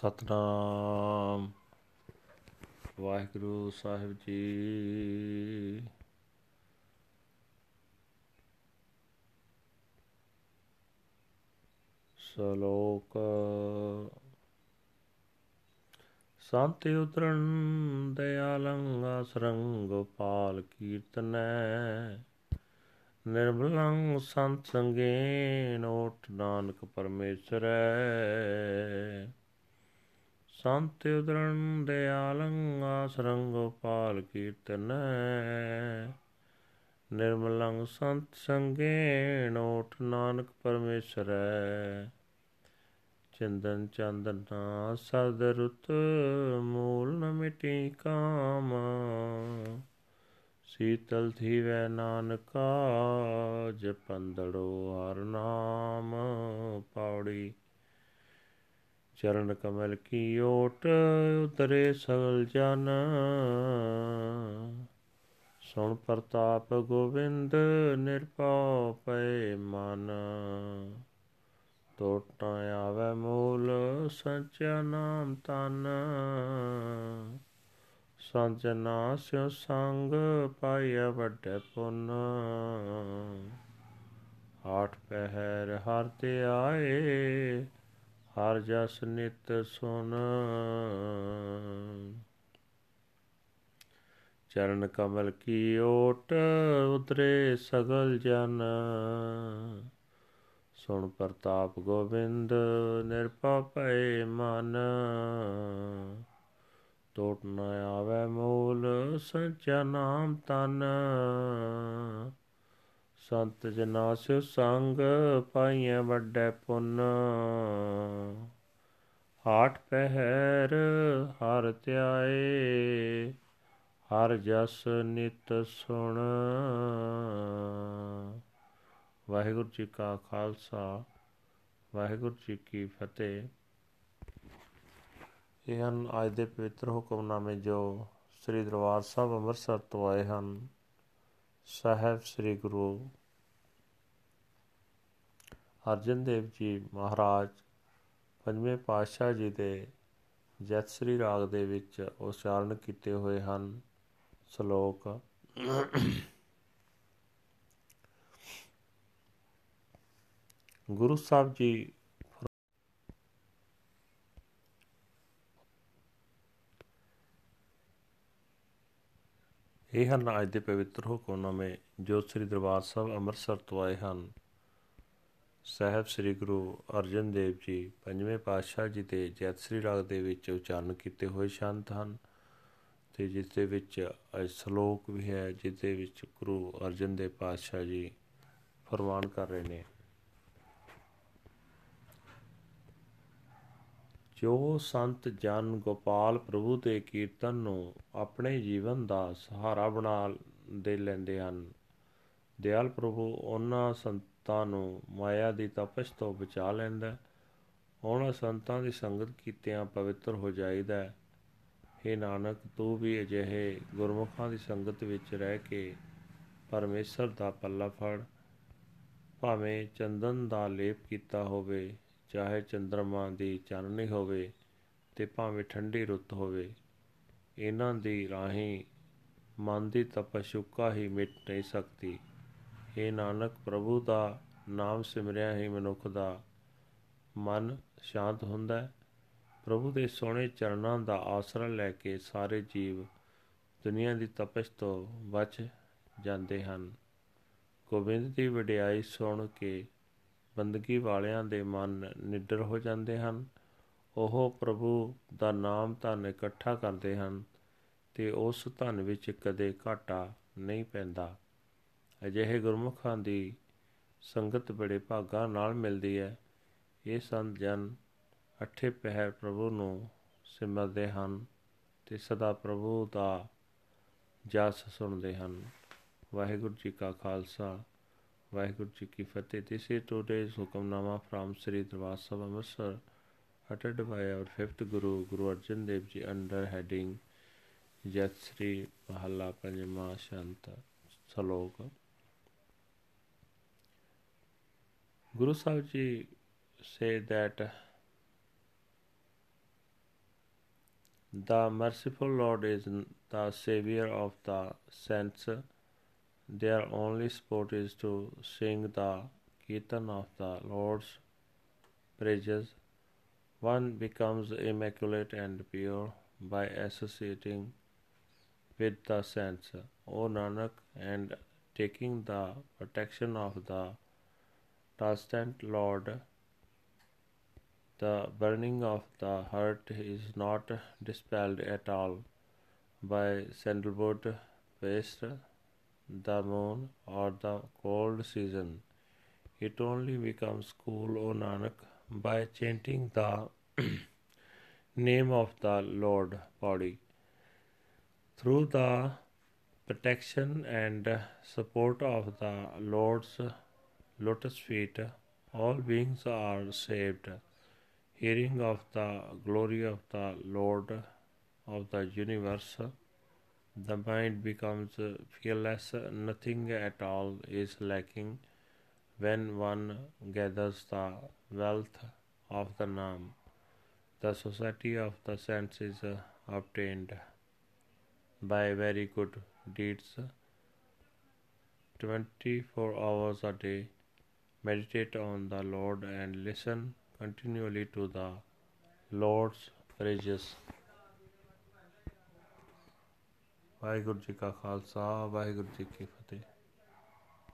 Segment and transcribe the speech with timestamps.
[0.00, 1.50] ਸਤਨਾਮ।
[3.00, 5.82] ਵਾਹਿਗੁਰੂ ਸਾਹਿਬ ਜੀ।
[12.16, 13.18] ਸ਼ਲੋਕ।
[16.40, 17.40] ਸੰਤ ਉਤਰਨ
[18.14, 22.18] ਦਇਆਲੰ ਆਸਰੰ ਗੋਪਾਲ ਕੀਰਤਨੈ।
[23.28, 25.12] ਨਿਰਮਲੰ ਸੰਤ ਸੰਗੇ
[25.80, 27.70] ਨੋਟ ਨਾਨਕ ਪਰਮੇਸ਼ਰੈ।
[30.62, 36.12] ਸੰਤ ਉਦਰਣ ਦਿਆਲੰ ਆਸਰੰ ਗੋਪਾਲ ਕੀਰਤਨੈ
[37.12, 42.10] ਨਿਰਮਲੰ ਸੰਤ ਸੰਗੇ ਨੋਟ ਨਾਨਕ ਪਰਮੇਸ਼ਰੈ
[43.32, 45.90] ਚੰਦਨ ਚੰਦਨਾ ਸਦ ਰੁਤ,
[46.60, 48.74] ਮੂਲ ਨ ਮਿਟੀ ਕਾਮ।
[50.64, 52.76] ਸੀਤਲ ਥੀਵੈ ਨਾਨਕਾ,
[53.76, 56.14] ਜਪੰਦੜੋ ਹਰ ਨਾਮ।
[56.94, 57.52] ਪੌੜੀ
[59.22, 60.86] ਚਰਨ ਕਮਲ ਕੀ ਓਟ
[61.44, 62.88] ਉਤਰੇ ਸਗਲ ਜਨ।
[65.60, 67.54] ਸੁਣ ਪ੍ਰਤਾਪ ਗੋਬਿੰਦ
[67.98, 70.10] ਨਿਰਪਉ ਪਏ ਮਨ।
[71.98, 72.46] ਟੋਟਾ
[72.86, 73.70] ਆਵੇ ਮੂਲ,
[74.10, 75.86] ਸਚਿਆ ਨਾਮ ਤਨ।
[78.18, 80.12] ਸੰਜਨਾ ਸਿਉ ਸੰਗ
[80.60, 82.10] ਪਾਇਆ ਵੱਡੇ ਪੁੰਨ।
[84.66, 87.66] ਆਠ ਪਹਿਰ ਹਰ ਤੇ ਆਏ
[88.38, 90.14] ਹਰ ਜਸ ਨਿਤ ਸੁਨ।
[94.50, 96.32] ਚਰਨ ਕਮਲ ਕੀ ਓਟ
[96.94, 98.62] ਉਤਰੇ ਸਗਲ ਜਨ।
[100.74, 102.52] ਸੁਣ ਪ੍ਰਤਾਪ ਗੋਬਿੰਦ
[103.04, 104.76] ਨਿਰਪਾ ਭਏ ਮਨ।
[107.14, 108.86] ਟੋਟ ਨ ਆਵੇ ਮੂਲ
[109.18, 110.82] ਸਚਾ ਨਾਮ ਤਨ
[113.20, 114.98] ਸੰਤ ਜਨਾ ਸਿ ਸੰਗ
[115.52, 117.00] ਪਾਈਐ ਵੱਡੇ ਪੁੰਨ।
[119.46, 120.74] ਆਠ ਪਹਿਰ
[121.30, 123.32] ਹਰ ਧਿਆਏ,
[124.10, 126.18] ਹਰ ਜਸ ਨਿਤ ਸੁਣ।
[129.30, 131.04] ਵਾਹਿਗੁਰੂ ਜੀ ਕਾ ਖਾਲਸਾ,
[131.94, 133.48] ਵਾਹਿਗੁਰੂ ਜੀ ਕੀ ਫਤਿਹ।
[135.68, 138.06] ਇਹ ਹਨ ਅੱਜ ਦੇ ਪਵਿੱਤਰ ਹੁਕਮਨਾਮੇ ਜੋ
[138.42, 140.68] ਸ੍ਰੀ ਦਰਬਾਰ ਸਾਹਿਬ ਅੰਮ੍ਰਿਤਸਰ ਤੋਂ ਆਏ ਹਨ।
[141.64, 143.08] ਸਾਹਿਬ ਸ੍ਰੀ ਗੁਰੂ
[145.84, 147.48] ਅਰਜਨ ਦੇਵ ਜੀ ਮਹਾਰਾਜ
[148.46, 149.86] ਪੰਜਵੇਂ ਪਾਤਸ਼ਾਹ ਜੀ ਦੇ
[150.60, 153.80] ਜਤ ਸ੍ਰੀ ਰਾਗ ਦੇ ਵਿੱਚ ਉਚਾਰਨ ਕੀਤੇ ਹੋਏ ਹਨ।
[154.48, 155.08] ਸ਼ਲੋਕ
[160.88, 161.92] ਗੁਰੂ ਸਾਹਿਬ ਜੀ
[169.92, 174.30] ਇਹ ਹਨ ਅੱਜ ਦੇ ਪਵਿੱਤਰ ਹੁਕਮਨਾਮੇ ਜੋ ਸ੍ਰੀ ਦਰਬਾਰ ਸਾਹਿਬ ਅੰਮ੍ਰਿਤਸਰ ਤੋਂ ਆਏ ਹਨ।
[175.64, 180.50] ਸਾਹਿਬ ਸ੍ਰੀ ਗੁਰੂ ਅਰਜਨ ਦੇਵ ਜੀ ਪੰਜਵੇਂ ਪਾਤਸ਼ਾਹ ਜੀ ਦੇ ਜੈਤ ਸ੍ਰੀ ਰਾਗ ਦੇ ਵਿੱਚ
[180.50, 182.16] ਉਚਾਰਨ ਕੀਤੇ ਹੋਏ ਸ਼ੰਤ ਹਨ
[183.14, 184.08] ਤੇ ਜਿਸ ਦੇ ਵਿੱਚ
[184.46, 188.10] ਸ਼ਲੋਕ ਵੀ ਹੈ, ਜਿਸ ਦੇ ਵਿੱਚ ਗੁਰੂ ਅਰਜਨ ਦੇਵ ਪਾਤਸ਼ਾਹ ਜੀ
[188.86, 189.84] ਫਰਮਾਨ ਕਰ ਰਹੇ ਨੇ।
[194.36, 200.34] ਜੋ ਸੰਤ ਜਨ ਗੋਪਾਲ ਪ੍ਰਭੂ ਦੇ ਕੀਰਤਨ ਨੂੰ ਆਪਣੇ ਜੀਵਨ ਦਾ ਸਹਾਰਾ ਬਣਾ
[200.70, 201.72] ਦੇ ਲੈਂਦੇ ਹਨ,
[202.60, 207.16] ਦਿਆਲ ਪ੍ਰਭੂ ਉਹਨਾਂ ਸੰਤਾਂ ਨੂੰ ਮਾਇਆ ਦੀ ਤਪਸ਼ ਤੋਂ ਬਚਾ ਲੈਂਦਾ
[208.04, 214.58] ਉਹਨਾਂ ਸੰਤਾਂ ਦੀ ਸੰਗਤ ਕੀਤਿਆਂ ਪਵਿੱਤਰ ਹੋ ਜਾਈਦਾ ਹੈ। ਨਾਨਕ, ਤੂੰ ਵੀ ਅਜਿਹੇ ਗੁਰਮੁਖਾਂ ਦੀ
[214.58, 215.96] ਸੰਗਤ ਵਿੱਚ ਰਹਿ ਕੇ
[216.70, 218.22] ਪਰਮੇਸ਼ਰ ਦਾ ਪੱਲਾ ਫੜ।
[219.40, 221.96] ਭਾਵੇਂ ਚੰਦਨ ਦਾ ਲੇਪ ਕੀਤਾ ਹੋਵੇ,
[222.28, 224.52] ਚਾਹੇ ਚੰਦਰਮਾ ਦੀ ਚਾਨਣੀ ਹੋਵੇ
[225.16, 226.74] ਤੇ ਭਾਵੇਂ ਠੰਡੀ ਰੁੱਤ ਹੋਵੇ,
[227.58, 228.84] ਇਹਨਾਂ ਦੀ ਰਾਹੀਂ
[229.60, 232.18] ਮਨ ਦੀ ਤਪਸ਼ੁਕਾ ਹੀ ਮਿਟ ਨਹੀਂ ਸਕਦੀ।
[232.98, 236.42] ਇਹ ਨਾਨਕ, ਪ੍ਰਭੂ ਦਾ ਨਾਮ ਸਿਮਰਿਆ ਹੀ ਮਨੁੱਖ ਦਾ।
[237.38, 238.92] ਮਨ ਸ਼ਾਂਤ ਹੁੰਦਾ ਹੈ।
[239.64, 243.04] ਪ੍ਰਭੂ ਦੇ ਸੋਹਣੇ ਚਰਨਾਂ ਦਾ ਆਸਰਾ ਲੈ ਕੇ ਸਾਰੇ ਜੀਵ
[243.84, 245.68] ਦੁਨੀਆ ਦੀ ਤਪਸ਼ ਤੋਂ ਬਚ
[246.24, 246.92] ਜਾਂਦੇ ਹਨ।
[247.90, 249.86] ਗੋਬਿੰਦ ਦੀ ਵਡਿਆਈ ਸੁਣ ਕੇ
[250.58, 253.44] ਬੰਦਗੀ ਵਾਲਿਆਂ ਦੇ ਮਨ ਨਿਡਰ ਹੋ ਜਾਂਦੇ ਹਨ।
[254.16, 257.42] ਉਹ ਪ੍ਰਭੂ ਦਾ ਨਾਮ ਧਨ ਇਕੱਠਾ ਕਰਦੇ ਹਨ
[258.14, 261.36] ਤੇ ਉਸ ਧਨ ਵਿੱਚ ਕਦੇ ਘਾਟਾ ਨਹੀਂ ਪੈਂਦਾ।
[262.26, 263.54] ਅਜਿਹੇ ਗੁਰਮੁਖਾਂ ਦੀ
[264.22, 266.36] ਸੰਗਤ ਬੜੇ ਭਾਗਾਂ ਨਾਲ ਮਿਲਦੀ ਹੈ
[267.06, 267.94] ਇਹ ਸੰਤ ਜਨ
[268.62, 270.08] ਅਠੇ ਪਹਿਰ ਪ੍ਰਭੂ ਨੂੰ
[270.44, 271.44] ਸਿਮਰਦੇ ਹਨ
[272.06, 273.46] ਤੇ ਸਦਾ ਪ੍ਰਭੂ ਦਾ
[274.46, 275.62] ਜਸ ਸੁਣਦੇ ਹਨ
[276.34, 277.82] ਵਾਹਿਗੁਰੂ ਜੀ ਕਾ ਖਾਲਸਾ
[278.54, 282.92] ਵਾਹਿਗੁਰੂ ਜੀ ਕੀ ਫਤਿਹ this is today's hukamnama from Sri Darbar Sahib Amritsar
[283.68, 287.14] uttered by our fifth guru Guru Arjan Dev Ji under heading
[288.06, 290.70] ਜਤ ਸ੍ਰੀ ਮਹੱਲਾ ਪੰਜਵਾਂ ਸ਼ੰਤ
[291.28, 291.88] ਸ਼ਲੋਕ
[295.38, 296.26] Guru Sahib
[296.82, 297.72] say that
[301.32, 302.88] The merciful Lord is
[303.28, 305.46] the Savior of the saints.
[306.48, 309.22] Their only sport is to sing the
[309.68, 311.18] Kirtan of the Lord's
[312.18, 312.74] praises.
[313.60, 317.72] One becomes immaculate and pure by associating
[318.78, 319.70] with the saints,
[320.08, 321.36] O Nanak, and
[321.76, 323.92] taking the protection of the
[325.00, 326.08] transcendent Lord.
[328.00, 332.18] The burning of the heart is not dispelled at all
[333.02, 334.34] by sandalwood
[334.82, 335.24] paste,
[336.26, 338.82] the moon, or the cold season.
[339.58, 343.48] It only becomes cool, O Nanak, by chanting the
[344.96, 346.98] name of the Lord body.
[348.36, 349.12] Through the
[349.86, 351.10] protection and
[351.42, 353.40] support of the Lord's
[354.20, 354.98] lotus feet,
[355.52, 357.28] all beings are saved.
[358.14, 361.02] Hearing of the glory of the Lord
[361.66, 362.76] of the universe,
[363.76, 364.90] the mind becomes
[365.40, 368.38] fearless, nothing at all is lacking
[369.18, 369.98] when one
[370.32, 371.14] gathers the
[371.50, 372.04] wealth
[372.50, 373.34] of the Nam.
[374.20, 375.96] The society of the saints is
[376.46, 377.14] obtained
[378.42, 379.40] by very good
[379.74, 380.18] deeds.
[382.00, 383.88] 24 hours a day,
[384.64, 388.28] meditate on the Lord and listen continually to the
[389.10, 390.48] Lord's praises.
[393.82, 396.40] Waheguru ji ਕਾ ਖਾਲਸਾ ਵਾਹਿਗੁਰੂ ਜੀ ਕੀ ਫਤਿਹ